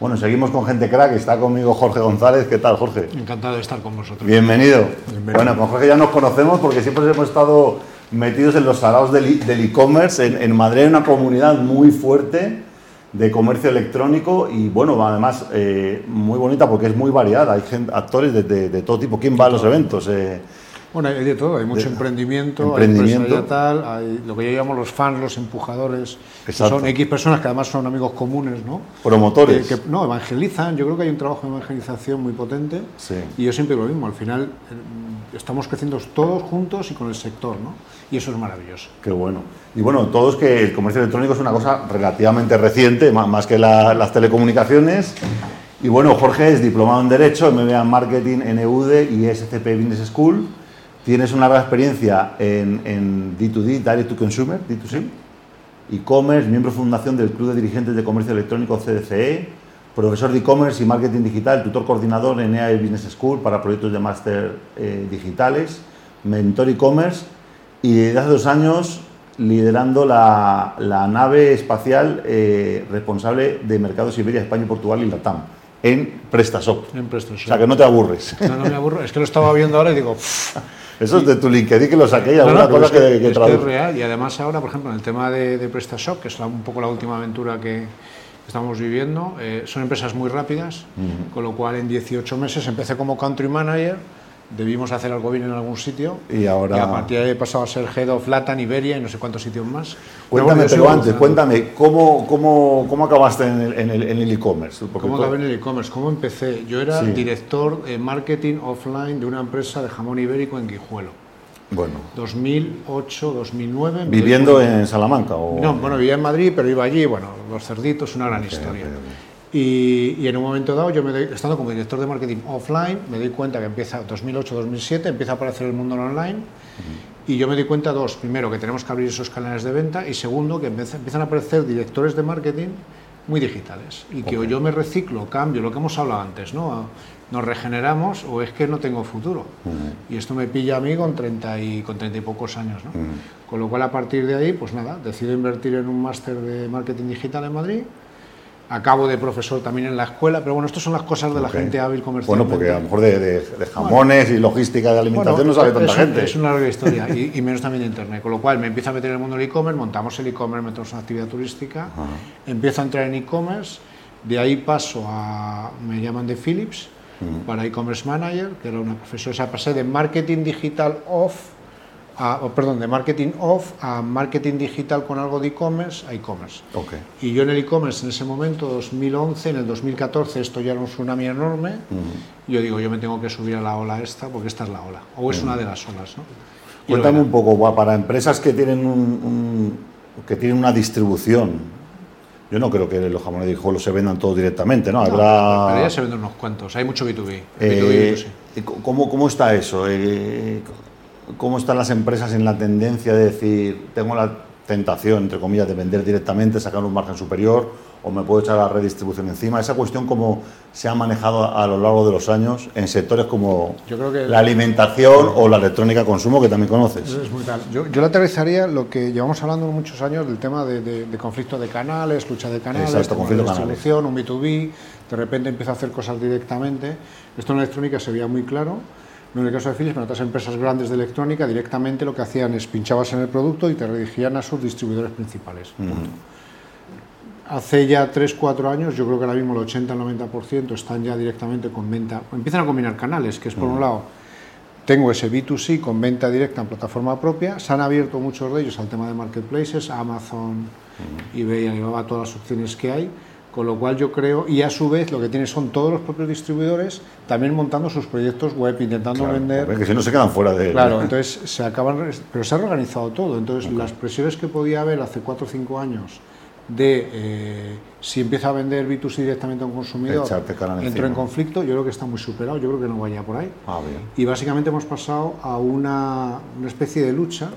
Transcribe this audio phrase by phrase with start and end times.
[0.00, 2.46] Bueno, seguimos con gente crack, está conmigo Jorge González.
[2.46, 3.10] ¿Qué tal, Jorge?
[3.14, 4.26] Encantado de estar con vosotros.
[4.26, 4.86] Bienvenido.
[5.26, 9.42] Bueno, con Jorge ya nos conocemos porque siempre hemos estado metidos en los salados del
[9.46, 10.24] e-commerce.
[10.24, 12.62] en, Madrid hay una comunidad muy fuerte
[13.12, 17.52] de comercio electrónico y bueno, además eh, muy bonita porque es muy variada.
[17.52, 17.62] Hay
[17.92, 19.20] actores de, todo tipo.
[19.20, 20.08] ¿Quién va a los eventos?
[20.08, 20.40] Eh,
[20.92, 24.74] bueno, hay de todo, hay mucho emprendimiento, emprendimiento, hay tal, hay lo que yo llamo
[24.74, 26.18] los fans, los empujadores,
[26.50, 28.80] son X personas que además son amigos comunes, ¿no?
[29.02, 29.68] Promotores.
[29.68, 33.14] Que, no, evangelizan, yo creo que hay un trabajo de evangelización muy potente sí.
[33.38, 37.08] y yo siempre digo lo mismo, al final eh, estamos creciendo todos juntos y con
[37.08, 37.74] el sector, ¿no?
[38.10, 38.88] Y eso es maravilloso.
[39.00, 39.42] Qué bueno.
[39.76, 44.12] Y bueno, todos que el comercio electrónico es una cosa relativamente reciente, más, que las
[44.12, 45.14] telecomunicaciones.
[45.82, 50.08] Y bueno, Jorge es diplomado en Derecho, MBA en Marketing en EUDE y SCP Business
[50.08, 50.48] School
[51.04, 55.02] Tienes una gran experiencia en, D2D, Direct to Consumer, D2C,
[55.92, 59.48] e-commerce, miembro fundación del Club de Dirigentes de Comercio Electrónico CDCE,
[59.96, 63.98] profesor de e-commerce y marketing digital, tutor coordinador en EAE Business School para proyectos de
[63.98, 65.80] máster eh, digitales,
[66.24, 67.24] mentor e-commerce
[67.80, 69.00] y desde hace dos años
[69.38, 70.74] liderando la,
[71.10, 75.44] nave espacial eh, responsable de mercados Iberia, España, Portugal y Latam
[75.82, 76.94] en PrestaShop.
[76.94, 77.46] En PrestaShop.
[77.46, 78.36] O sea, que no te aburres.
[78.38, 79.02] No, no me aburro.
[79.02, 80.14] Es que lo estaba viendo ahora y digo...
[81.00, 83.96] Eso es de tu LinkedIn que lo saqué y alguna cosa que, que, es real
[83.96, 86.82] y además ahora, por ejemplo, en el tema de, de PrestaShop, que es un poco
[86.82, 87.86] la última aventura que
[88.46, 90.84] estamos viviendo, eh, son empresas muy rápidas,
[91.32, 93.96] con lo cual en 18 meses empecé como country manager,
[94.56, 97.34] debimos hacer algo bien en algún sitio y ahora y a partir de ahí he
[97.36, 99.96] pasado a ser Head of Latin, Iberia y no sé cuántos sitios más.
[100.28, 104.84] Cuéntame, pero antes, cuéntame, ¿cómo, cómo, cómo acabaste en el e-commerce?
[104.92, 105.90] ¿Cómo acabé en el e-commerce?
[105.90, 106.64] ¿Cómo empecé?
[106.66, 111.10] Yo era director de marketing offline de una empresa de jamón ibérico en Guijuelo.
[111.70, 111.94] Bueno.
[112.16, 114.06] 2008, 2009.
[114.08, 115.36] ¿Viviendo en Salamanca?
[115.36, 115.60] O...
[115.60, 118.86] No, bueno, vivía en Madrid, pero iba allí, bueno, los cerditos, una gran historia.
[119.52, 123.18] Y, en un momento dado, yo me doy, estando como director de marketing offline, me
[123.18, 126.38] doy cuenta que empieza 2008-2007, empieza a aparecer el mundo online.
[127.26, 130.06] Y yo me doy cuenta, dos, primero, que tenemos que abrir esos canales de venta
[130.06, 132.68] y segundo, que empiezan a aparecer directores de marketing
[133.26, 136.86] muy digitales y que o yo me reciclo, cambio, lo que hemos hablado antes, ¿no?
[137.30, 139.44] nos regeneramos o es que no tengo futuro.
[140.08, 142.84] Y esto me pilla a mí con 30 y, con 30 y pocos años.
[142.84, 142.90] ¿no?
[143.48, 146.68] Con lo cual, a partir de ahí, pues nada, decido invertir en un máster de
[146.68, 147.82] marketing digital en Madrid
[148.70, 151.48] acabo de profesor también en la escuela, pero bueno, estas son las cosas de la
[151.48, 152.38] gente hábil comercial.
[152.38, 153.42] Bueno, porque a lo mejor de,
[153.74, 156.24] jamones y logística de alimentación no sabe tanta gente.
[156.24, 158.92] Es una larga historia y, menos también de internet, con lo cual me empiezo a
[158.92, 161.88] meter en el mundo del e-commerce, montamos el e-commerce, metemos una actividad turística,
[162.46, 163.80] empiezo a entrar en e-commerce,
[164.22, 166.88] de ahí paso a, me llaman de Philips,
[167.46, 171.50] para e-commerce manager, que era una profesora, o sea, pasé de marketing digital off
[172.54, 176.60] perdón, de marketing off a marketing digital con algo de e-commerce a e-commerce.
[176.74, 176.98] Okay.
[177.22, 180.80] Y yo en el e-commerce en ese momento, 2011, en el 2014, esto ya era
[180.80, 181.76] un tsunami enorme.
[182.46, 184.82] Yo digo, yo me tengo que subir a la ola esta porque esta es la
[184.82, 186.16] ola, o es una de las olas.
[186.16, 186.24] ¿no?
[186.86, 189.78] Cuéntame un poco, para empresas que tienen, un,
[190.26, 191.80] que tienen una distribución,
[192.50, 195.00] yo no creo que los jamones de Hijolo se vendan todos directamente, ¿no?
[195.00, 195.68] Habrá...
[195.68, 197.40] Pero ya se venden unos cuantos, hay mucho B2B.
[197.60, 198.24] Eh,
[198.82, 199.86] ¿cómo, ¿Cómo está eso?
[199.88, 200.60] Eh,
[201.36, 204.30] cómo están las empresas en la tendencia de decir, tengo la
[204.66, 207.72] tentación, entre comillas, de vender directamente, sacar un margen superior,
[208.04, 209.58] o me puedo echar la redistribución encima.
[209.58, 210.42] Esa cuestión, cómo
[210.72, 213.74] se ha manejado a lo largo de los años en sectores como
[214.28, 217.10] la alimentación o la electrónica consumo, que también conoces.
[217.10, 217.60] Es muy tal.
[217.72, 221.66] Yo, yo le aterrizaría lo que llevamos hablando muchos años del tema de, conflicto de
[221.66, 224.70] canales, lucha de canales, Exacto, conflicto de distribución, un B2B,
[225.10, 226.96] de repente empieza a hacer cosas directamente.
[227.36, 228.78] Esto en electrónica se veía muy claro
[229.34, 232.54] en el caso de Philips, en otras empresas grandes de electrónica, directamente lo que hacían
[232.54, 235.72] es pinchabas en el producto y te redirigían a sus distribuidores principales.
[237.48, 241.90] Hace ya 3-4 años, yo creo que ahora mismo el 80-90% están ya directamente con
[241.90, 244.02] venta, empiezan a combinar canales, que es por un lado,
[244.84, 248.78] tengo ese B2C con venta directa en plataforma propia, se han abierto muchos de ellos
[248.78, 250.66] al tema de marketplaces, Amazon,
[251.34, 253.10] eBay, Alibaba, todas las opciones que hay,
[253.52, 256.00] con lo cual yo creo, y a su vez lo que tiene son todos los
[256.02, 259.66] propios distribuidores también montando sus proyectos web, intentando vender.
[259.76, 260.72] Que si no se quedan fuera de.
[260.72, 262.10] Claro, entonces se acaban.
[262.32, 263.38] Pero se ha organizado todo.
[263.38, 266.20] Entonces las presiones que podía haber hace 4 o 5 años
[266.68, 270.26] de eh, si empieza a vender B2C directamente a un consumidor,
[270.82, 273.36] entro en conflicto, yo creo que está muy superado, yo creo que no vaya por
[273.36, 273.50] ahí.
[273.66, 273.80] Ah,
[274.16, 277.50] y básicamente hemos pasado a una, una especie de lucha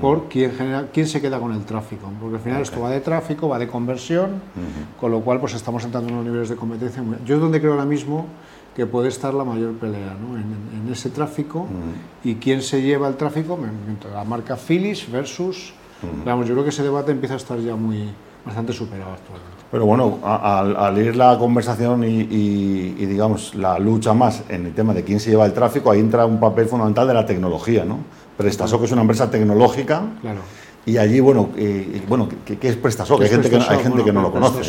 [0.00, 3.00] por quién, genera, quién se queda con el tráfico, porque al final esto va de
[3.00, 4.42] tráfico, va de conversión,
[5.00, 7.02] con lo cual pues estamos entrando en unos niveles de competencia.
[7.24, 8.26] Yo es donde creo ahora mismo
[8.76, 10.36] que puede estar la mayor pelea, ¿no?
[10.36, 11.66] en, ese tráfico
[12.24, 13.58] y quién se lleva el tráfico,
[14.12, 15.72] la marca Philips versus...
[16.24, 18.08] Vamos, yo creo que ese debate empieza a estar ya muy,
[18.44, 19.60] bastante superado actualmente.
[19.70, 25.04] Pero bueno, al, ir la conversación y, digamos la lucha más en el tema de
[25.04, 27.98] quién se lleva el tráfico, ahí entra un papel fundamental de la tecnología, ¿no?
[28.40, 30.02] PrestaShop es una empresa tecnológica.
[30.22, 30.40] Claro.
[30.86, 33.20] Y allí, bueno, eh, bueno ¿qué, es PrestaShop?
[33.20, 34.62] hay, gente que, hay gente que no lo conoce.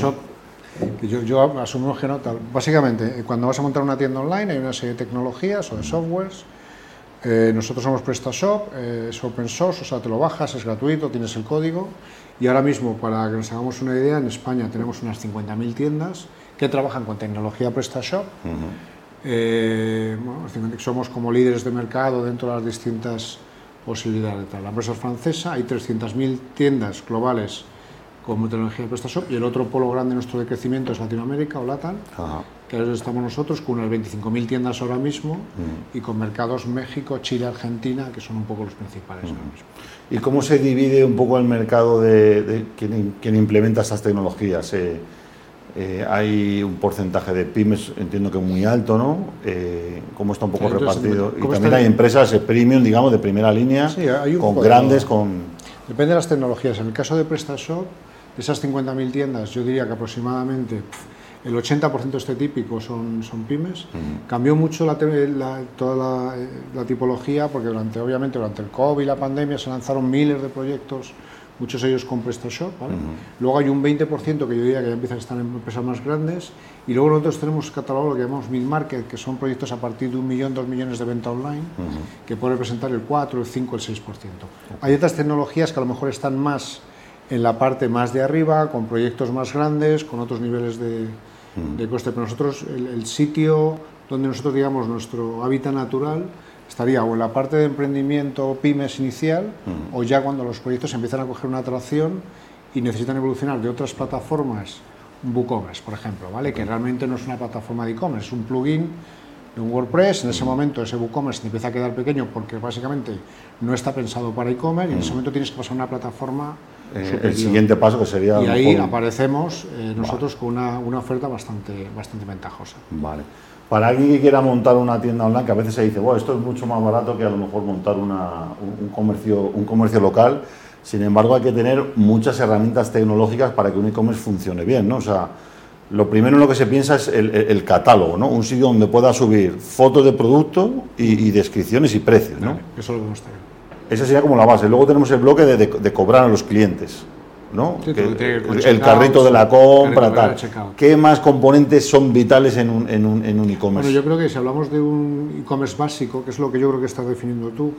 [1.03, 2.39] Yo, yo asumo que no tal.
[2.51, 5.77] Básicamente, eh, cuando vas a montar una tienda online hay una serie de tecnologías o
[5.77, 6.43] de softwares.
[7.23, 11.35] Eh, nosotros somos PrestaShop, es open source, o sea, te lo bajas, es gratuito, tienes
[11.35, 11.87] el código
[12.41, 16.25] y ahora mismo, para que nos hagamos una idea, en España tenemos unas 50.000 tiendas
[16.57, 18.25] que trabajan con tecnología PrestaShop.
[19.23, 20.17] Eh,
[20.79, 23.37] somos como líderes de mercado dentro de las distintas
[23.85, 24.47] posibilidades.
[24.61, 27.65] La empresa es francesa, hay 300.000 tiendas globales
[28.25, 31.95] con tecnología PrestaShop y el otro polo grande nuestro de crecimiento es Latinoamérica o LATAM,
[32.69, 35.39] que es donde estamos nosotros con unas 25.000 tiendas ahora mismo
[35.93, 39.67] y con mercados México, Chile, Argentina, que son un poco los principales ahora mismo.
[40.11, 44.73] ¿Y cómo se divide un poco el mercado de, de quien, implementa estas tecnologías?
[44.73, 44.99] Eh,
[45.75, 49.17] eh, hay un porcentaje de pymes, entiendo que muy alto, ¿no?
[49.45, 51.33] Eh, ¿Cómo está un poco repartido?
[51.37, 53.89] Y también hay empresas premium, digamos, de primera línea,
[54.39, 55.51] con grandes, con...
[55.87, 56.79] Depende de las tecnologías.
[56.79, 57.85] En el caso de PrestaShop,
[58.35, 60.81] de esas 50.000 tiendas, yo diría que aproximadamente
[61.43, 63.85] el 80% este típico son, son pymes.
[64.27, 64.97] Cambió mucho la,
[65.75, 70.09] toda eh, la, tipología porque durante, obviamente durante el COVID y la pandemia se lanzaron
[70.09, 71.13] miles de proyectos,
[71.61, 72.73] muchos de ellos con PrestaShop.
[73.39, 74.09] Luego hay un 20%
[74.47, 76.51] que yo diría que ya empiezan a estar en empresas más grandes
[76.87, 80.17] y luego nosotros tenemos catalogado lo que llamamos mid-market, que son proyectos a partir de
[80.17, 81.61] un millón, dos millones de venta online,
[82.25, 84.01] que pueden representar el 4, el 5, el 6%.
[84.81, 86.81] Hay otras tecnologías que a lo mejor están más
[87.29, 91.05] en la parte más de arriba, con proyectos más grandes, con otros niveles de,
[91.77, 92.11] de coste.
[92.11, 93.77] Pero nosotros, el, sitio
[94.09, 96.25] donde nosotros, digamos, nuestro hábitat natural
[96.71, 99.93] estaría o en la parte de emprendimiento pymes inicial mm.
[99.93, 102.21] o ya cuando los proyectos empiezan a coger una atracción
[102.73, 104.79] y necesitan evolucionar de otras plataformas,
[105.21, 106.53] WooCommerce, por ejemplo, ¿vale?
[106.53, 108.89] que realmente no es una plataforma de e-commerce, es un plugin
[109.53, 113.17] de un WordPress, en ese momento ese WooCommerce empieza a quedar pequeño porque básicamente
[113.59, 116.55] no está pensado para e-commerce y en ese momento tienes que pasar a una plataforma
[116.95, 118.41] eh, el siguiente paso que sería...
[118.41, 122.77] Y ahí aparecemos eh, nosotros con una, una, oferta bastante, bastante ventajosa.
[122.91, 123.23] Vale.
[123.71, 126.33] Para alguien que quiera montar una tienda online, que a veces se dice, bueno, esto
[126.33, 128.47] es mucho más barato que a lo mejor montar una,
[128.81, 130.41] un, comercio, un comercio local,
[130.83, 134.97] sin embargo hay que tener muchas herramientas tecnológicas para que un e-commerce funcione bien, ¿no?
[134.97, 135.29] O sea,
[135.89, 138.27] lo primero en lo que se piensa es el, el, catálogo, ¿no?
[138.27, 142.59] Un sitio donde pueda subir fotos de producto y, descripciones y precios, ¿no?
[142.77, 143.03] eso lo.
[143.89, 144.67] Esa sería como la base.
[144.67, 147.03] Luego tenemos el bloque de, cobrar a los clientes.
[147.53, 147.79] ¿No?
[147.85, 150.35] el, carrito de la compra, tal.
[150.75, 153.87] ¿Qué más componentes son vitales en un e-commerce?
[153.87, 156.69] bueno, yo creo que si hablamos de un e-commerce básico, que es lo que yo
[156.69, 157.73] creo que estás definiendo tú,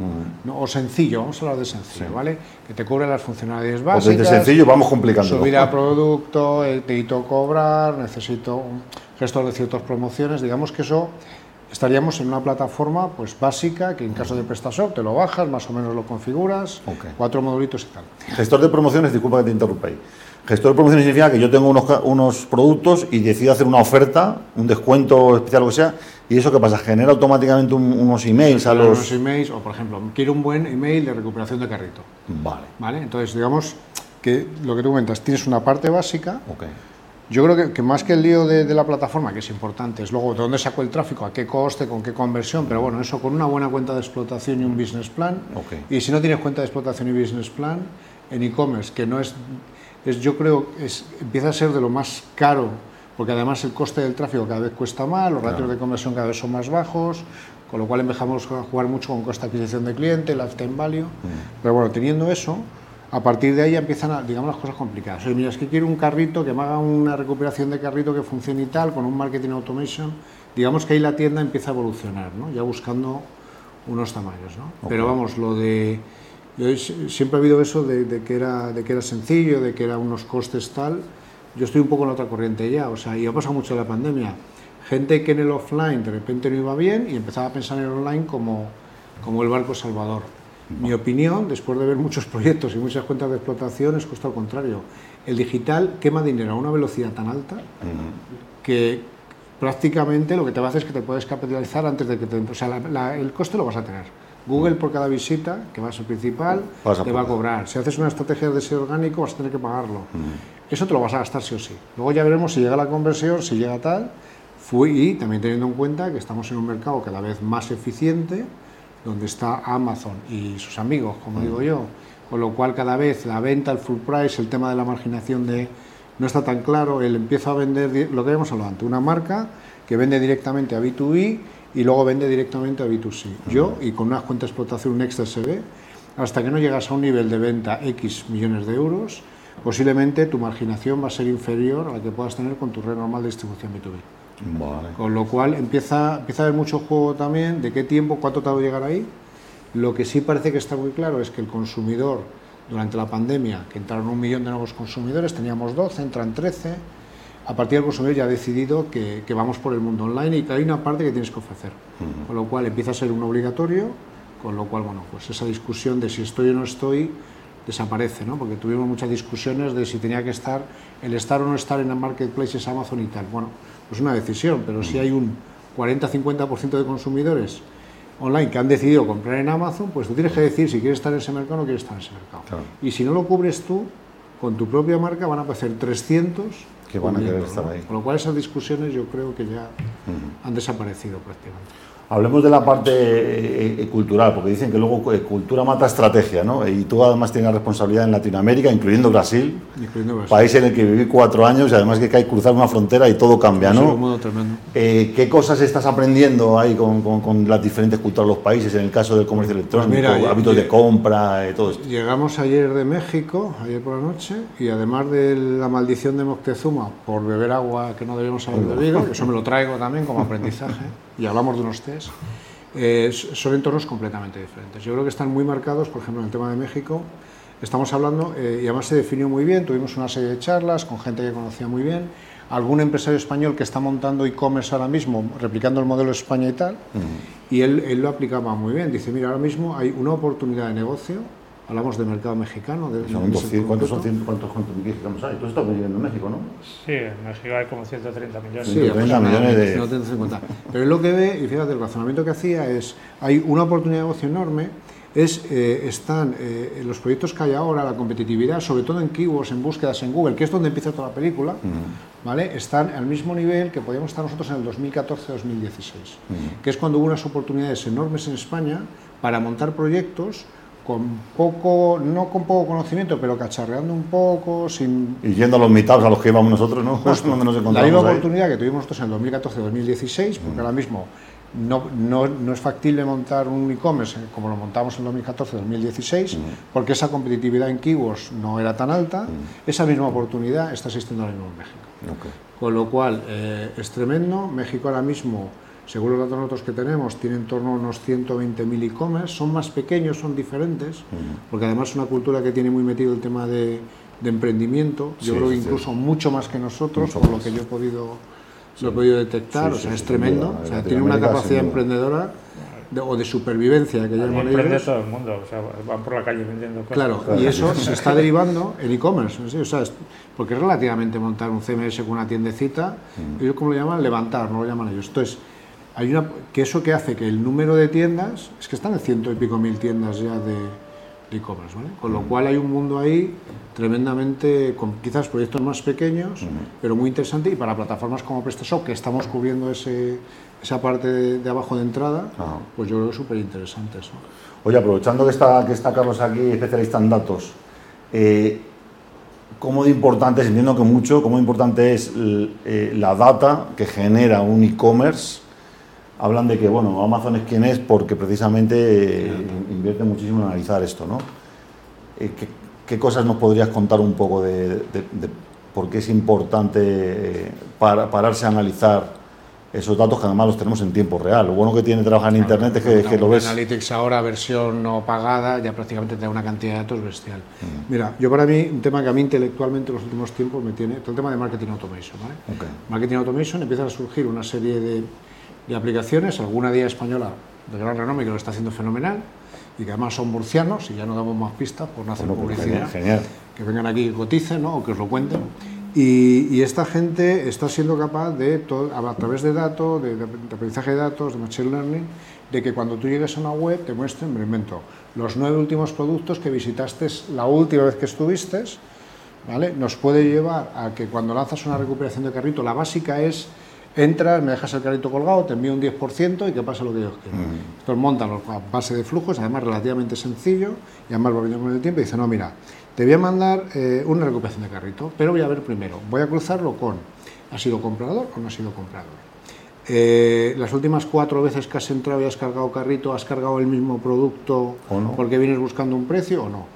[0.54, 2.38] o sencillo, vamos a hablar de sencillo, ¿vale?
[2.66, 4.18] Que te cubre las funcionalidades básicas.
[4.18, 5.38] de sencillo vamos complicando.
[5.38, 8.82] Subir a producto, necesito cobrar, necesito un
[9.18, 11.08] gestor de ciertas promociones, digamos que eso
[11.72, 15.68] estaríamos en una plataforma pues básica que en caso de PrestaShop te lo bajas, más
[15.68, 16.82] o menos lo configuras,
[17.16, 18.04] cuatro modulitos y tal.
[18.36, 19.98] Gestor de promociones, disculpa que te interrumpa ahí.
[20.46, 24.38] Gestor de promociones significa que yo tengo unos, unos productos y decido hacer una oferta,
[24.56, 25.94] un descuento especial lo que sea,
[26.28, 28.98] y eso qué pasa, genera automáticamente unos emails a los...
[28.98, 32.02] Unos emails, o por ejemplo, quiero un buen email de recuperación de carrito.
[32.28, 32.62] Vale.
[32.78, 33.76] Vale, entonces digamos
[34.20, 36.40] que lo que tú comentas, tienes una parte básica,
[37.32, 40.34] yo creo que, más que el lío de, la plataforma, que es importante, es luego
[40.34, 43.34] de dónde saco el tráfico, a qué coste, con qué conversión, pero bueno, eso con
[43.34, 45.38] una buena cuenta de explotación y un business plan.
[45.88, 47.80] Y si no tienes cuenta de explotación y business plan,
[48.30, 49.34] en e-commerce, que no es,
[50.04, 52.68] es, yo creo, es, empieza a ser de lo más caro,
[53.16, 56.26] porque además el coste del tráfico cada vez cuesta más, los ratios de conversión cada
[56.26, 57.24] vez son más bajos,
[57.70, 61.04] con lo cual empezamos a jugar mucho con coste de adquisición de cliente, lifetime value.
[61.04, 61.62] Mm.
[61.62, 62.58] Pero bueno, teniendo eso,
[63.12, 65.26] a partir de ahí empiezan, digamos, las cosas complicadas.
[65.26, 68.22] Oye, mira, es que quiero un carrito que me haga una recuperación de carrito que
[68.22, 70.12] funcione y tal, con un marketing automation.
[70.56, 72.50] Digamos que ahí la tienda empieza a evolucionar, ¿no?
[72.52, 73.20] Ya buscando
[73.86, 74.88] unos tamaños, ¿no?
[74.88, 76.00] Pero vamos, lo de...
[76.56, 79.98] Yo siempre ha habido eso de, que era, de que era sencillo, de que era
[79.98, 81.02] unos costes tal.
[81.54, 83.86] Yo estoy un poco en otra corriente ya, o sea, y ha pasado mucho la
[83.86, 84.34] pandemia.
[84.88, 87.84] Gente que en el offline de repente no iba bien y empezaba a pensar en
[87.84, 88.68] el online como,
[89.22, 90.22] como el barco salvador.
[90.68, 94.34] Mi opinión, después de ver muchos proyectos y muchas cuentas de explotación, es justo al
[94.34, 94.80] contrario.
[95.26, 97.56] El digital quema dinero a una velocidad tan alta
[98.62, 99.00] que
[99.60, 102.26] prácticamente lo que te va a hacer es que te puedes capitalizar antes de que
[102.26, 102.36] te...
[102.38, 102.76] O sea,
[103.14, 104.04] el coste lo vas a tener.
[104.46, 106.62] Google por cada visita, que va a ser principal,
[107.04, 107.68] te va a cobrar.
[107.68, 110.00] Si haces una estrategia de ser orgánico, vas a tener que pagarlo.
[110.68, 111.74] Eso te lo vas a gastar sí o sí.
[111.96, 114.10] Luego ya veremos si llega la conversión, si llega tal.
[114.58, 118.44] Fui, y también teniendo en cuenta que estamos en un mercado cada vez más eficiente,
[119.04, 121.86] donde está Amazon y sus amigos, como digo yo,
[122.30, 125.46] con lo cual cada vez la venta, el full price, el tema de la marginación
[125.46, 125.68] de
[126.18, 129.48] no está tan claro, él empieza a vender lo que habíamos hablado antes, una marca
[129.88, 131.38] que vende directamente a B2B
[131.74, 133.26] y luego vende directamente a B2C.
[133.48, 135.62] Yo, y con una cuenta de explotación, un extra se ve,
[136.16, 139.22] hasta que no llegas a un nivel de venta X millones de euros,
[139.62, 142.94] posiblemente tu marginación va a ser inferior a la que puedas tener con tu red
[142.94, 144.96] normal de distribución B2B.
[144.96, 148.60] Con lo cual empieza, empieza a haber mucho juego también de qué tiempo, cuánto tarda
[148.60, 149.06] llegar ahí.
[149.74, 152.22] Lo que sí parece que está muy claro es que el consumidor,
[152.68, 156.74] durante la pandemia, que entraron un millón de nuevos consumidores, teníamos 12, entran 13,
[157.46, 160.52] a partir del consumidor ya ha decidido que, vamos por el mundo online y que
[160.52, 161.72] hay una parte que tienes que ofrecer,
[162.26, 163.88] con lo cual empieza a ser un obligatorio,
[164.42, 167.10] con lo cual, bueno, pues esa discusión de si estoy o no estoy
[167.66, 168.36] desaparece, ¿no?
[168.36, 170.62] porque tuvimos muchas discusiones de si tenía que estar,
[171.02, 173.26] el estar o no estar en el marketplace es Amazon y tal.
[173.30, 173.48] Bueno,
[173.88, 175.36] pues una decisión, pero si hay un
[175.76, 177.60] 40-50% de consumidores
[178.20, 181.12] online que han decidido comprar en Amazon, pues tú tienes que decir si quieres estar
[181.12, 182.62] en ese mercado o no quieres estar en ese mercado.
[182.82, 183.84] Y si no lo cubres tú,
[184.40, 186.46] con tu propia marca van a aparecer 300
[186.90, 187.80] que van a querer estar ahí.
[187.80, 189.70] Con lo cual esas discusiones yo creo que ya
[190.44, 191.70] han desaparecido prácticamente.
[192.12, 196.44] Hablemos de la parte eh, eh, cultural, porque dicen que luego eh, cultura mata estrategia,
[196.44, 196.68] ¿no?
[196.68, 199.58] Y tú además tienes responsabilidad en Latinoamérica, incluyendo Brasil,
[200.28, 203.08] país en el que viví cuatro años y además que hay que cruzar una frontera
[203.08, 203.94] y todo cambia, ¿no?
[203.94, 204.56] Un tremendo.
[204.74, 209.16] ¿Qué cosas estás aprendiendo ahí con, las diferentes culturas de los países, en el caso
[209.16, 211.88] del comercio pues electrónico, hábitos de compra, y todo esto?
[211.88, 216.90] Llegamos ayer de México, ayer por la noche, y además de la maldición de Moctezuma
[217.06, 220.84] por beber agua que no debíamos haber bebido, eso me lo traigo también como aprendizaje
[221.18, 222.08] y hablamos de unos test,
[222.74, 224.82] eh, son entornos completamente diferentes.
[224.82, 227.02] Yo creo que están muy marcados, por ejemplo, en el tema de México,
[227.60, 230.98] estamos hablando, eh, y además se definió muy bien, tuvimos una serie de charlas con
[230.98, 232.08] gente que conocía muy bien,
[232.50, 236.52] algún empresario español que está montando e-commerce ahora mismo, replicando el modelo de España y
[236.52, 236.76] tal,
[237.50, 238.92] y él, él, lo aplicaba muy bien.
[238.92, 241.16] Dice, mira, ahora mismo hay una oportunidad de negocio
[241.72, 242.90] Hablamos de mercado mexicano.
[242.90, 245.36] De, ¿Cuántos, son, cuántos, cuántos mexicanos hay?
[245.36, 246.36] Tú estás viviendo en México, ¿no?
[246.84, 248.66] Sí, en México hay como 130 millones.
[248.66, 249.72] Sí, 130 millones de...
[249.72, 250.40] 150.
[250.70, 254.00] Pero él lo que ve, y fíjate, el razonamiento que hacía es, hay una oportunidad
[254.00, 254.68] de negocio enorme,
[255.14, 259.52] es, eh, están eh, los proyectos que hay ahora, la competitividad, sobre todo en keywords,
[259.52, 261.54] en búsquedas en Google, que es donde empieza toda la película,
[262.22, 262.54] ¿vale?
[262.54, 265.92] están al mismo nivel que podíamos estar nosotros en el 2014-2016,
[266.62, 268.80] que es cuando hubo unas oportunidades enormes en España
[269.22, 270.44] para montar proyectos
[270.86, 275.16] con poco, no con poco conocimiento, pero cacharreando un poco, sin...
[275.22, 277.00] Y yendo a los meetups a los que íbamos nosotros, ¿no?
[277.72, 280.60] la misma oportunidad que tuvimos nosotros en el 2014-2016, porque mm.
[280.60, 281.06] ahora mismo
[281.54, 286.40] no, no, no, es factible montar un e-commerce como lo montamos en 2014-2016, mm.
[286.72, 289.68] porque esa competitividad en keywords no era tan alta, mm.
[289.68, 292.26] esa misma oportunidad está existiendo ahora mismo en México.
[292.58, 295.50] Con lo cual, eh, es tremendo, México ahora mismo
[295.86, 299.68] según los datos nosotros que tenemos, tienen en torno a unos 120.000 e-commerce, son más
[299.70, 301.02] pequeños, son diferentes,
[301.50, 303.80] porque además es una cultura que tiene muy metido el tema de,
[304.24, 308.16] emprendimiento, yo creo que incluso mucho más que nosotros, por lo que yo he podido,
[308.80, 312.32] lo he podido detectar, o sea, es tremendo, o sea, tiene una capacidad emprendedora
[313.00, 314.84] o de supervivencia que llaman ellos.
[314.84, 316.94] todo el mundo, o sea, van por la calle vendiendo cosas.
[316.94, 319.82] Claro, y eso se está derivando en e-commerce, o sea,
[320.36, 322.96] porque es relativamente montar un CMS con una tiendecita,
[323.40, 325.08] ellos como lo llaman, levantar, no lo llaman ellos.
[325.08, 325.38] Entonces,
[325.94, 329.00] hay una, que eso que hace que el número de tiendas, es que están en
[329.00, 330.56] ciento y pico mil tiendas ya de
[331.36, 331.88] e-commerce, ¿vale?
[332.00, 333.34] Con lo cual hay un mundo ahí
[333.74, 336.46] tremendamente, con quizás proyectos más pequeños,
[336.80, 340.18] pero muy interesante y para plataformas como PrestaShop, que estamos cubriendo ese,
[340.62, 342.30] esa parte de, abajo de entrada,
[342.76, 344.12] pues yo creo que es súper interesante eso.
[344.64, 347.52] Oye, aprovechando que está, que está Carlos aquí, especialista en datos,
[348.12, 348.60] eh,
[349.58, 354.62] ¿cómo de importante entiendo que mucho, cómo importante es eh, la data que genera un
[354.62, 355.41] e-commerce
[356.22, 360.80] hablan de que bueno, Amazon es quien es porque precisamente eh, invierte muchísimo en analizar
[360.82, 361.18] esto, ¿no?
[362.18, 362.30] Eh,
[362.86, 364.82] ¿qué, cosas nos podrías contar un poco de,
[365.74, 369.20] por qué es importante eh, pararse a analizar
[369.72, 371.46] esos datos que además los tenemos en tiempo real?
[371.48, 373.48] Lo bueno que tiene trabajar en Internet es que, lo ves...
[373.48, 377.38] Analytics ahora, versión no pagada, ya prácticamente te da una cantidad de datos bestial.
[377.38, 377.92] Mm.
[377.92, 380.70] Mira, yo para mí, un tema que a mí intelectualmente en los últimos tiempos me
[380.70, 382.34] tiene, todo el tema de marketing automation, ¿vale?
[382.88, 385.02] Marketing automation empieza a surgir una serie de
[385.72, 387.30] de aplicaciones, alguna día española
[387.70, 389.22] de gran renombre que lo está haciendo fenomenal
[389.78, 392.38] y que además son murcianos y ya no damos más pistas por no hacer pues
[392.38, 392.90] publicidad.
[393.56, 394.76] Que vengan aquí y coticen ¿no?
[394.76, 395.40] o que os lo cuenten.
[395.94, 398.64] Y, esta gente está siendo capaz de,
[398.94, 400.16] a través de datos, de,
[400.50, 402.06] aprendizaje de datos, de machine learning,
[402.50, 404.80] de que cuando tú llegues a una web te muestren, me invento,
[405.16, 408.64] los nueve últimos productos que visitaste la última vez que estuviste,
[409.46, 409.74] ¿vale?
[409.78, 413.48] Nos puede llevar a que cuando lanzas una recuperación de carrito, la básica es
[413.96, 416.98] entras, me dejas el carrito colgado, te envío un 10% y que pasa lo que
[416.98, 417.38] Dios quiera.
[417.38, 420.70] Entonces montan a base de flujos, además relativamente sencillo,
[421.08, 422.52] y además va viniendo con el tiempo y dice, no, mira,
[422.94, 426.22] te voy a mandar eh, una recuperación de carrito, pero voy a ver primero, voy
[426.22, 426.96] a cruzarlo con,
[427.50, 429.32] ¿ha sido comprador o no ha sido comprador?
[429.88, 433.66] Eh, las últimas cuatro veces que has entrado y has cargado carrito, ¿has cargado el
[433.66, 434.76] mismo producto
[435.16, 436.66] porque vienes buscando un precio o no?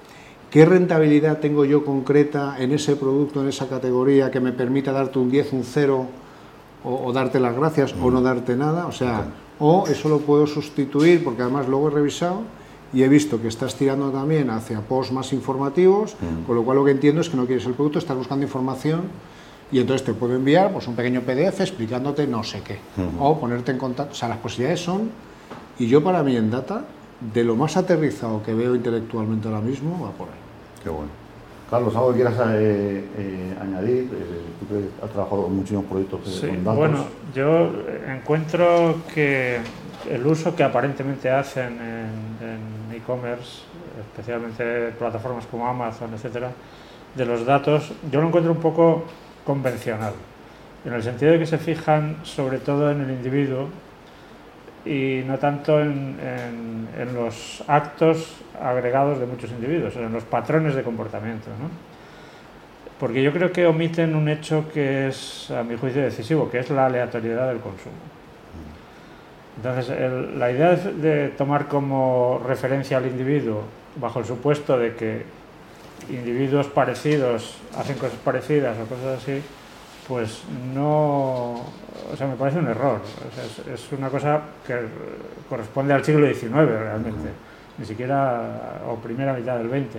[0.51, 5.19] ¿Qué rentabilidad tengo yo concreta en ese producto, en esa categoría, que me permita darte
[5.19, 6.07] un 10, un 0
[6.87, 8.87] o, darte las gracias o no darte nada?
[8.87, 9.27] O sea,
[9.59, 12.43] o eso lo puedo sustituir porque además luego he revisado
[12.93, 16.17] y he visto que estás tirando también hacia posts más informativos,
[16.47, 19.03] con lo cual lo que entiendo es que no quieres el producto, estás buscando información
[19.73, 22.79] y entonces te puedo enviar pues, un pequeño PDF explicándote no sé qué,
[23.19, 25.11] o ponerte en contacto, o sea, las posibilidades son,
[25.79, 26.85] y yo para mí en Data,
[27.35, 30.35] de lo más aterrizado que veo intelectualmente ahora mismo, va por ahí.
[30.83, 31.26] Qué bueno.
[31.71, 34.05] Carlos, ¿algo que quieras eh, eh, añadir?
[34.05, 36.79] Eh, tú que has trabajado en muchísimos proyectos sí, con datos.
[36.79, 37.05] Bueno,
[37.35, 37.73] yo
[38.09, 39.59] encuentro que
[40.09, 43.63] el uso que aparentemente hacen en e-commerce,
[44.11, 46.51] especialmente plataformas como Amazon, etcétera,
[47.15, 49.05] de los datos, yo lo encuentro un poco
[49.45, 50.13] convencional,
[50.85, 53.69] en el sentido de que se fijan sobre todo en el individuo
[54.87, 61.49] y no tanto en, los actos agregados de muchos individuos, en los patrones de comportamiento.
[62.99, 66.71] Porque yo creo que omiten un hecho que es, a mi juicio, decisivo, que es
[66.71, 67.95] la aleatoriedad del consumo.
[69.57, 69.89] Entonces,
[70.37, 73.63] la idea de tomar como referencia al individuo
[74.01, 75.25] bajo el supuesto de que
[76.11, 79.43] individuos parecidos hacen cosas parecidas o cosas así,
[80.07, 80.43] pues
[80.75, 81.65] no,
[82.13, 83.01] o sea, me parece un error.
[83.73, 84.77] es, una cosa que
[85.49, 87.31] corresponde al siglo XIX realmente,
[87.79, 89.97] ni siquiera o primera mitad del XX.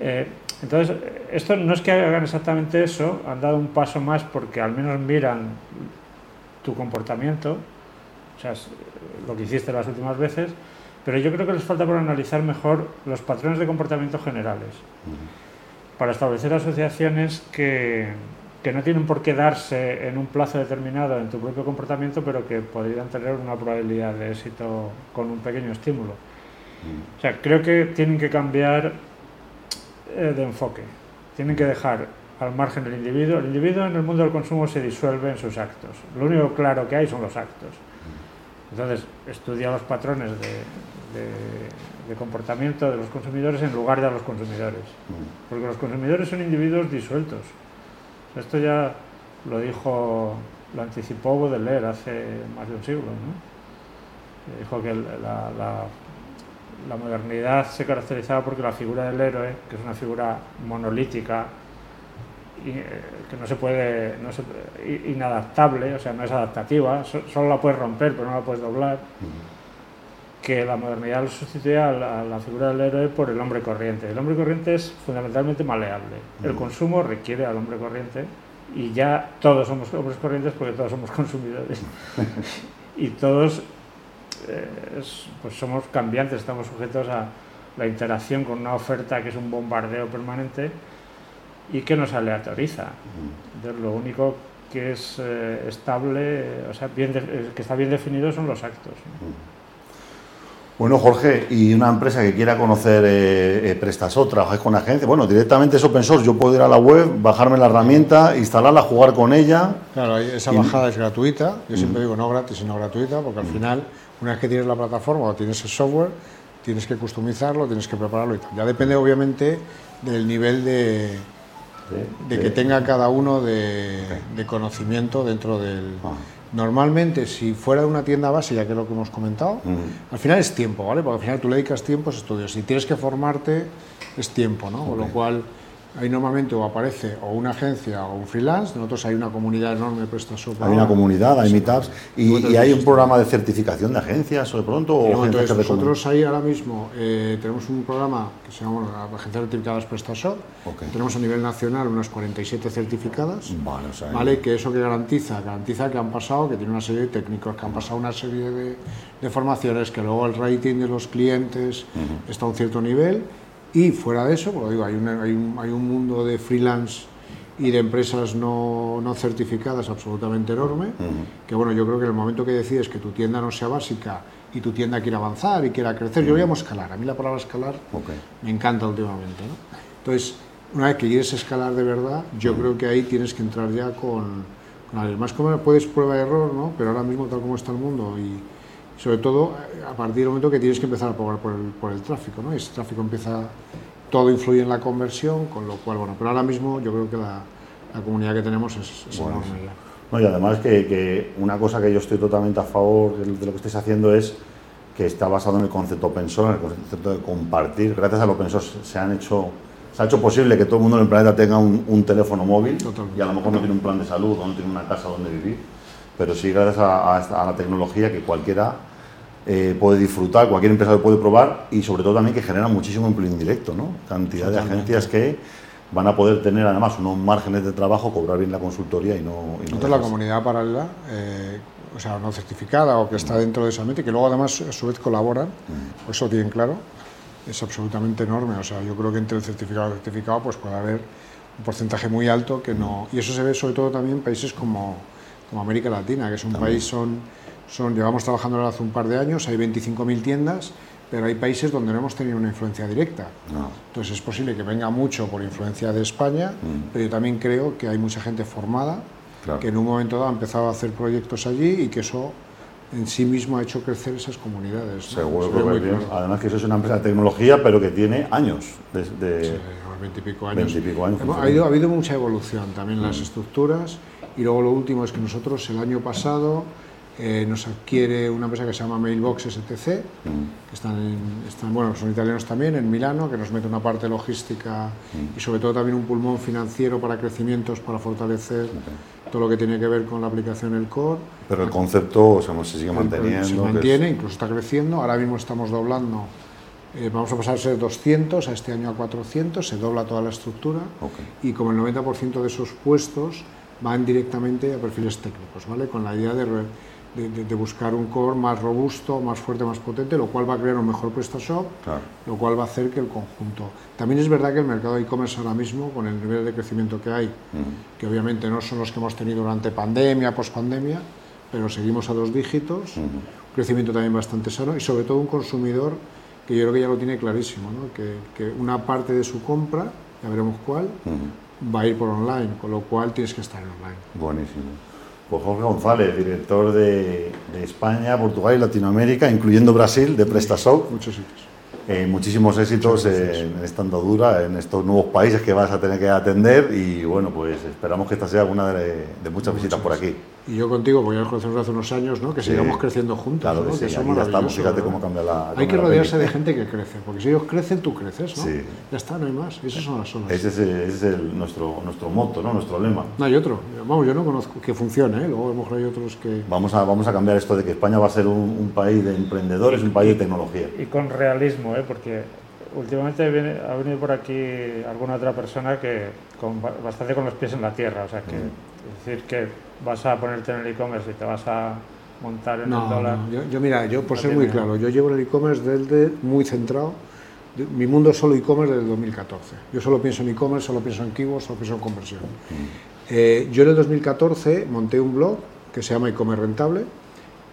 [0.00, 0.26] Eh,
[0.62, 0.96] entonces,
[1.32, 4.98] esto no es que hagan exactamente eso, han dado un paso más porque al menos
[5.00, 5.48] miran
[6.62, 7.56] tu comportamiento,
[8.36, 8.54] o sea,
[9.26, 10.50] lo que hiciste las últimas veces,
[11.04, 14.70] pero yo creo que les falta por analizar mejor los patrones de comportamiento generales,
[15.98, 18.12] para establecer asociaciones que,
[18.62, 22.46] que, no tienen por qué darse en un plazo determinado en tu propio comportamiento, pero
[22.46, 26.12] que podrían tener una probabilidad de éxito con un pequeño estímulo.
[27.16, 28.92] O sea, creo que tienen que cambiar
[30.16, 30.82] eh, de enfoque,
[31.36, 32.06] tienen que dejar
[32.40, 33.38] al margen del individuo.
[33.38, 35.90] El individuo en el mundo del consumo se disuelve en sus actos.
[36.18, 37.70] Lo único claro que hay son los actos.
[38.72, 40.48] Entonces, estudia los patrones de,
[42.08, 44.80] de, comportamiento de los consumidores en lugar de a los consumidores.
[45.08, 45.48] Mm.
[45.48, 47.40] Porque los consumidores son individuos disueltos.
[48.36, 48.92] Esto ya
[49.48, 50.34] lo dijo,
[50.74, 52.24] lo anticipó Baudelaire hace
[52.56, 53.02] más de un siglo.
[54.58, 55.86] Dijo que la,
[56.96, 61.46] modernidad se caracterizaba porque la figura del héroe, que es una figura monolítica,
[62.64, 62.84] eh,
[63.28, 64.30] que no se puede, no
[65.08, 68.98] inadaptable, o sea, no es adaptativa, solo la puedes romper, pero no la puedes doblar.
[70.42, 74.10] Que la modernidad sustituye a la, figura del héroe por el hombre corriente.
[74.10, 76.16] El hombre corriente es fundamentalmente maleable.
[76.42, 78.24] El consumo requiere al hombre corriente
[78.74, 81.82] y ya todos somos hombres corrientes porque todos somos consumidores.
[82.96, 83.62] y todos
[84.48, 84.66] eh,
[85.40, 87.28] pues somos cambiantes, estamos sujetos a
[87.76, 90.70] la interacción con una oferta que es un bombardeo permanente
[91.72, 92.88] y que nos aleatoriza.
[93.54, 94.36] Entonces, lo único
[94.72, 97.12] que es eh, estable, o sea, bien
[97.54, 98.94] que está bien definido son los actos.
[100.78, 105.26] Bueno, Jorge, y una empresa que quiera conocer eh, eh PrestaShop, trabajáis con agencia, bueno,
[105.26, 109.12] directamente es open source, yo puedo ir a la web, bajarme la herramienta, instalarla, jugar
[109.12, 109.76] con ella.
[109.92, 113.84] Claro, esa bajada es gratuita, yo siempre digo no gratis, sino gratuita, porque al final,
[114.22, 116.10] una vez que tienes la plataforma o tienes el software,
[116.64, 118.50] tienes que customizarlo, tienes que prepararlo y tal.
[118.56, 119.58] Ya depende, obviamente,
[120.00, 121.18] del nivel de,
[122.28, 124.02] de, que tenga cada uno de,
[124.46, 125.96] conocimiento dentro del...
[126.02, 126.12] Ah.
[126.52, 129.60] Normalmente, si fuera de una tienda básica, que es lo que hemos comentado,
[130.10, 131.02] al final es tiempo, ¿vale?
[131.02, 132.52] Porque al final tú le dedicas tiempo a estudios.
[132.52, 133.66] Si tienes que formarte,
[134.16, 134.84] es tiempo, ¿no?
[134.86, 135.42] Con lo cual,
[136.00, 140.00] Ahí normalmente o aparece o una agencia o un freelance, nosotros hay una comunidad enorme
[140.00, 140.56] de prestación.
[140.60, 144.62] Hay una comunidad, hay meetups y, hay un programa de certificación de agencias o de
[144.62, 149.16] pronto o entonces, nosotros ahí ahora mismo eh, tenemos un programa que se llama la
[149.16, 150.38] Agencia Certificadas PrestaShop.
[150.92, 153.52] Tenemos a nivel nacional unas 47 certificadas,
[154.12, 157.54] vale, que eso que garantiza, garantiza que han pasado, que tiene una serie de técnicos,
[157.54, 158.76] que han pasado una serie de,
[159.20, 161.84] de formaciones, que luego el rating de los clientes
[162.28, 163.24] está a un cierto nivel
[163.74, 167.02] y fuera de eso, digo, hay, hay, un, hay, un, mundo de freelance
[167.58, 170.88] y de empresas no, no certificadas absolutamente enorme,
[171.46, 173.68] que bueno, yo creo que en el momento que decides que tu tienda no sea
[173.68, 174.20] básica
[174.52, 177.14] y tu tienda quiere avanzar y quiera crecer, yo voy a escalar, a mí la
[177.14, 177.74] palabra escalar
[178.42, 179.42] me encanta últimamente.
[179.98, 180.34] Entonces,
[180.74, 183.90] una vez que quieres escalar de verdad, yo creo que ahí tienes que entrar ya
[183.94, 184.44] con,
[184.92, 186.72] Vale, más como puedes prueba y error, ¿no?
[186.76, 188.38] Pero ahora mismo tal como está el mundo y
[189.02, 189.52] sobre todo
[189.88, 192.40] a partir del momento que tienes que empezar a pagar por el, por el tráfico,
[192.40, 192.52] ¿no?
[192.52, 193.42] Ese tráfico empieza,
[194.10, 197.16] todo influye en la conversión, con lo cual, bueno, pero ahora mismo yo creo que
[197.16, 197.40] la,
[197.92, 199.72] la comunidad que tenemos es, es Bueno, enorme ya.
[200.12, 203.50] No, y además que, que una cosa que yo estoy totalmente a favor de, lo
[203.50, 204.36] que estáis haciendo es
[204.96, 207.94] que está basado en el concepto open source, en el concepto de compartir.
[207.96, 209.48] Gracias al open source se han hecho
[209.92, 212.44] se ha hecho posible que todo el mundo en el planeta tenga un, un teléfono
[212.46, 213.18] móvil Totalmente.
[213.18, 215.08] y a lo mejor no tiene un plan de salud o no tiene una casa
[215.08, 215.56] donde vivir,
[216.16, 218.74] pero sí gracias a, a a la tecnología que cualquiera
[219.46, 223.30] eh, puede disfrutar, cualquier empresario puede probar y sobre todo también que genera muchísimo empleo
[223.30, 223.88] indirecto, ¿no?
[224.08, 225.38] Cantidad de agencias que
[225.90, 229.58] van a poder tener además unos márgenes de trabajo, cobrar bien la consultoría y no...
[229.60, 231.60] y no Nosotros la comunidad paralela, eh,
[231.94, 234.72] o sea, no certificada o que está dentro de esa mente, que luego además a
[234.72, 235.48] su vez colaboran,
[236.06, 236.76] por eso tienen claro,
[237.46, 238.56] es absolutamente enorme.
[238.56, 241.00] O sea, yo creo que entre el certificado y el certificado pues puede haber
[241.58, 243.08] un porcentaje muy alto que no...
[243.12, 244.96] Y eso se ve sobre todo también en países como,
[245.50, 247.20] como América Latina, que es un país, son,
[247.68, 250.72] son, llevamos trabajando ahora hace un par de años, hay 25.000 tiendas,
[251.10, 253.28] pero hay países donde no hemos tenido una influencia directa.
[253.52, 253.68] No.
[253.88, 256.52] Entonces es posible que venga mucho por influencia de España,
[256.92, 259.02] pero yo también creo que hay mucha gente formada
[259.44, 259.58] Claro.
[259.58, 262.32] que en un momento dado ha empezado a hacer proyectos allí y que eso
[262.92, 265.10] en sí mismo ha hecho crecer esas comunidades.
[265.16, 265.22] ¿no?
[265.22, 266.06] Seguro Se que claro.
[266.12, 268.66] Además que eso es una empresa de tecnología, pero que tiene años.
[268.92, 269.50] de- de- Sí,
[269.88, 270.72] unos 20 y pico años.
[270.72, 273.96] 20 y pico años ha, habido, ha habido mucha evolución también en las estructuras
[274.36, 276.64] y luego lo último es que nosotros el año pasado
[277.18, 281.94] eh, nos adquiere una empresa que se llama Mailbox STC, que están, en- están, bueno,
[281.94, 284.88] son italianos también, en Milano, que nos mete una parte logística
[285.36, 288.68] y sobre todo también un pulmón financiero para crecimientos, para fortalecer
[289.30, 291.20] todo lo que tiene que ver con la aplicación del core.
[291.48, 293.44] Pero el concepto o sea, se sigue El- manteniendo.
[293.46, 294.96] Se que es- mantiene, incluso está creciendo.
[295.00, 296.24] Ahora mismo estamos doblando.
[296.94, 300.20] eh, vamos a pasar a ser 200, a este año a 400, se dobla toda
[300.20, 301.12] la estructura Ok.
[301.42, 303.44] y como el 90% de esos puestos
[303.80, 305.86] van directamente a perfiles técnicos, ¿vale?
[305.88, 306.44] Con la idea de,
[307.14, 310.54] de- de- de buscar un core más robusto, más fuerte, más potente, lo cual va
[310.54, 312.00] a crear un mejor PrestaShop, Claro.
[312.26, 313.64] lo cual va a hacer que el conjunto...
[313.96, 317.00] También es verdad que el mercado de e-commerce ahora mismo, con el nivel de crecimiento
[317.02, 317.30] que hay,
[317.98, 321.00] que obviamente no son los que hemos tenido durante pandemia, pospandemia,
[321.52, 323.20] pero seguimos a dos dígitos, un
[323.54, 325.92] crecimiento también bastante sano y sobre todo un consumidor
[326.48, 327.92] que yo creo que ya lo tiene clarísimo, ¿no?
[327.92, 329.84] que, que una parte de su compra,
[330.22, 330.88] ya veremos cuál,
[331.74, 333.98] va a ir por online, con lo cual tienes que estar en online.
[334.14, 334.64] Buenísimo.
[335.32, 340.90] Pues Jorge González, director de, de España, Portugal y Latinoamérica, incluyendo Brasil, de PrestaShop.
[340.90, 341.40] Muchos sitios.
[341.88, 345.98] Eh, muchísimos éxitos en, en esta andadura, en estos nuevos países que vas a tener
[345.98, 349.94] que atender y bueno, pues esperamos que esta sea una de, de muchas visitas por
[349.94, 350.14] aquí.
[350.48, 352.34] Y yo contigo, porque ya nos conocemos hace unos años, ¿no?
[352.34, 352.50] que Sí.
[352.50, 353.42] sigamos creciendo juntos.
[353.42, 353.70] Claro ¿no?
[353.70, 354.84] que sí, aquí ya estamos, maravilloso, fíjate ¿verdad?
[354.84, 357.94] cómo cambia la Hay que rodearse de gente que crece, porque si ellos crecen, tú
[357.94, 358.42] creces, ¿no?
[358.42, 358.62] Sí.
[358.90, 359.60] Ya está, no hay más.
[359.62, 360.30] Esas son las olas.
[360.32, 362.52] Ese es, el- ese es el- nuestro, nuestro moto, ¿no?
[362.54, 363.04] nuestro lema.
[363.18, 363.60] No hay otro.
[363.86, 365.28] Vamos, yo no conozco que funcione, ¿eh?
[365.28, 366.42] luego a lo mejor hay otros que...
[366.48, 369.04] Vamos a, vamos a cambiar esto de que España va a ser un, un país
[369.04, 370.66] de emprendedores, un país de tecnología.
[370.76, 371.84] y con realismo, ¿eh?
[371.86, 372.22] porque
[372.74, 374.34] últimamente viene- ha venido por aquí
[374.88, 376.06] alguna otra persona que
[376.40, 378.34] con ba- bastante con los pies en la tierra, o sea que
[378.88, 379.48] es decir que
[379.84, 381.74] vas a ponerte en el e-commerce y te vas a
[382.22, 383.18] montar en el No, dólar.
[383.18, 386.12] no, yo, yo mira, yo por No ser muy claro, yo llevo el e-commerce desde
[386.22, 386.92] muy centrado.
[387.76, 389.56] Mi mundo es solo e-commerce desde el 2014.
[389.72, 392.20] Yo solo pienso en e-commerce, solo pienso en keywords, solo pienso en conversión.
[393.10, 395.36] Eh, yo en el 2014 monté un blog
[395.74, 396.84] que se llama e-commerce rentable.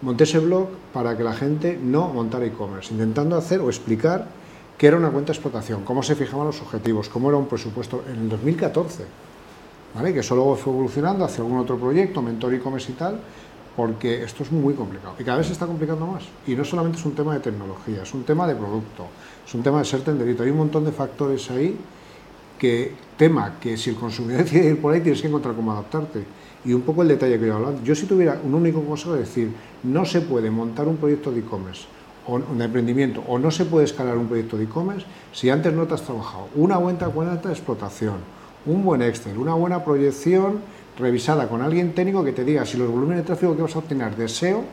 [0.02, 4.28] Monté ese blog para que la gente no montara e-commerce, intentando hacer o explicar
[4.78, 8.02] qué era una cuenta de explotación, cómo se fijaban los objetivos, cómo era un presupuesto
[8.10, 9.04] en el 2014.
[10.12, 13.20] Que eso luego fue evolucionando hacia algún otro proyecto, mentor e-commerce y tal,
[13.76, 16.24] porque esto es muy complicado y cada vez se está complicando más.
[16.46, 19.06] Y no solamente es un tema de tecnología, es un tema de producto,
[19.46, 20.42] es un tema de ser tenderito.
[20.42, 21.76] Hay un montón de factores ahí
[22.58, 26.24] que tema que si el consumidor decide ir por ahí tienes que encontrar cómo adaptarte.
[26.64, 27.82] Y un poco el detalle que yo hablando.
[27.82, 29.50] Yo si tuviera un único consejo de decir,
[29.82, 31.86] no se puede montar un proyecto de e-commerce
[32.26, 35.86] o un emprendimiento o no se puede escalar un proyecto de e-commerce si antes no
[35.86, 38.16] te has trabajado una buena cuenta de explotación,
[38.66, 40.60] un buen Excel, una buena proyección
[40.98, 43.78] revisada con alguien técnico que te diga si los volúmenes de tráfico que vas a
[43.78, 44.64] obtener de SEO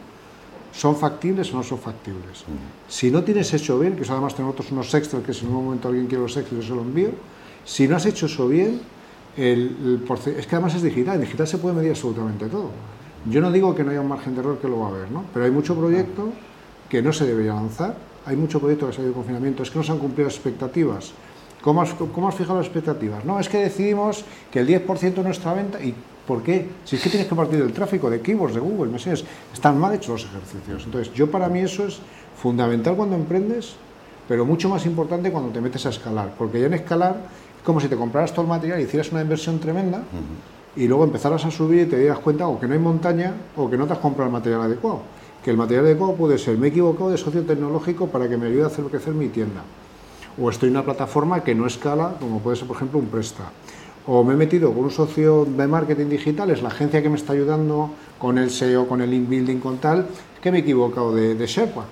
[0.74, 2.44] son factibles o no son factibles.
[2.88, 5.56] Si no tienes hecho bien, que eso además tenemos nosotros unos Excel, que si en
[5.56, 7.10] un momento alguien quiere los Excel, yo se lo envío,
[7.66, 8.82] si no has hecho eso bien,
[9.36, 12.70] el, el es que además es digital, en digital se puede medir absolutamente todo.
[13.26, 15.12] Yo no digo que no haya un margen de error que lo va a haber,
[15.12, 15.24] ¿no?
[15.34, 16.30] pero hay mucho proyecto
[16.90, 17.96] que no se debería lanzar,
[18.26, 20.28] hay mucho proyecto que se ha ido de confinamiento, es que no se han cumplido
[20.28, 21.12] las expectativas.
[21.62, 23.26] ¿Cómo has, ¿Cómo has fijado las expectativas?
[23.26, 25.94] No, es que decidimos que el 10% de nuestra venta, ¿y
[26.26, 26.70] por qué?
[26.86, 29.24] Si es que tienes que partir del tráfico, de keywords, de Google, ¿me sigues?
[29.54, 30.84] Están mal hechos los ejercicios.
[30.86, 32.00] Entonces, yo para mí eso es
[32.42, 33.76] fundamental cuando emprendes,
[34.28, 37.16] pero mucho más importante cuando te metes a escalar, porque ya en escalar
[37.58, 40.04] es como si te compraras todo el material y hicieras una inversión tremenda,
[40.76, 43.70] y luego empezarás a subir y te das cuenta o que no hay montaña o
[43.70, 45.02] que no te has comprado el material adecuado.
[45.44, 48.48] Que el material adecuado puede ser, me he equivocado de socio tecnológico para que me
[48.48, 49.64] ayude a hacer crecer mi tienda.
[50.40, 53.52] O estoy en una plataforma que no escala, como puede ser, por ejemplo, un Presta.
[54.06, 57.18] O me he metido con un socio de marketing digital, es la agencia que me
[57.18, 61.14] está ayudando con el SEO, con el inbuilding, con tal, es que me he equivocado
[61.14, 61.90] de, de SharePoint.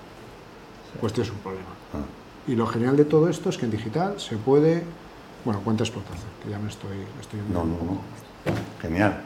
[1.01, 1.67] Pues tienes un problema.
[1.93, 2.05] Ah.
[2.47, 4.83] Y lo genial de todo esto es que en digital se puede,
[5.43, 7.99] bueno, cuenta explotación, que ya me estoy, me estoy No, no, no.
[8.81, 9.23] Genial.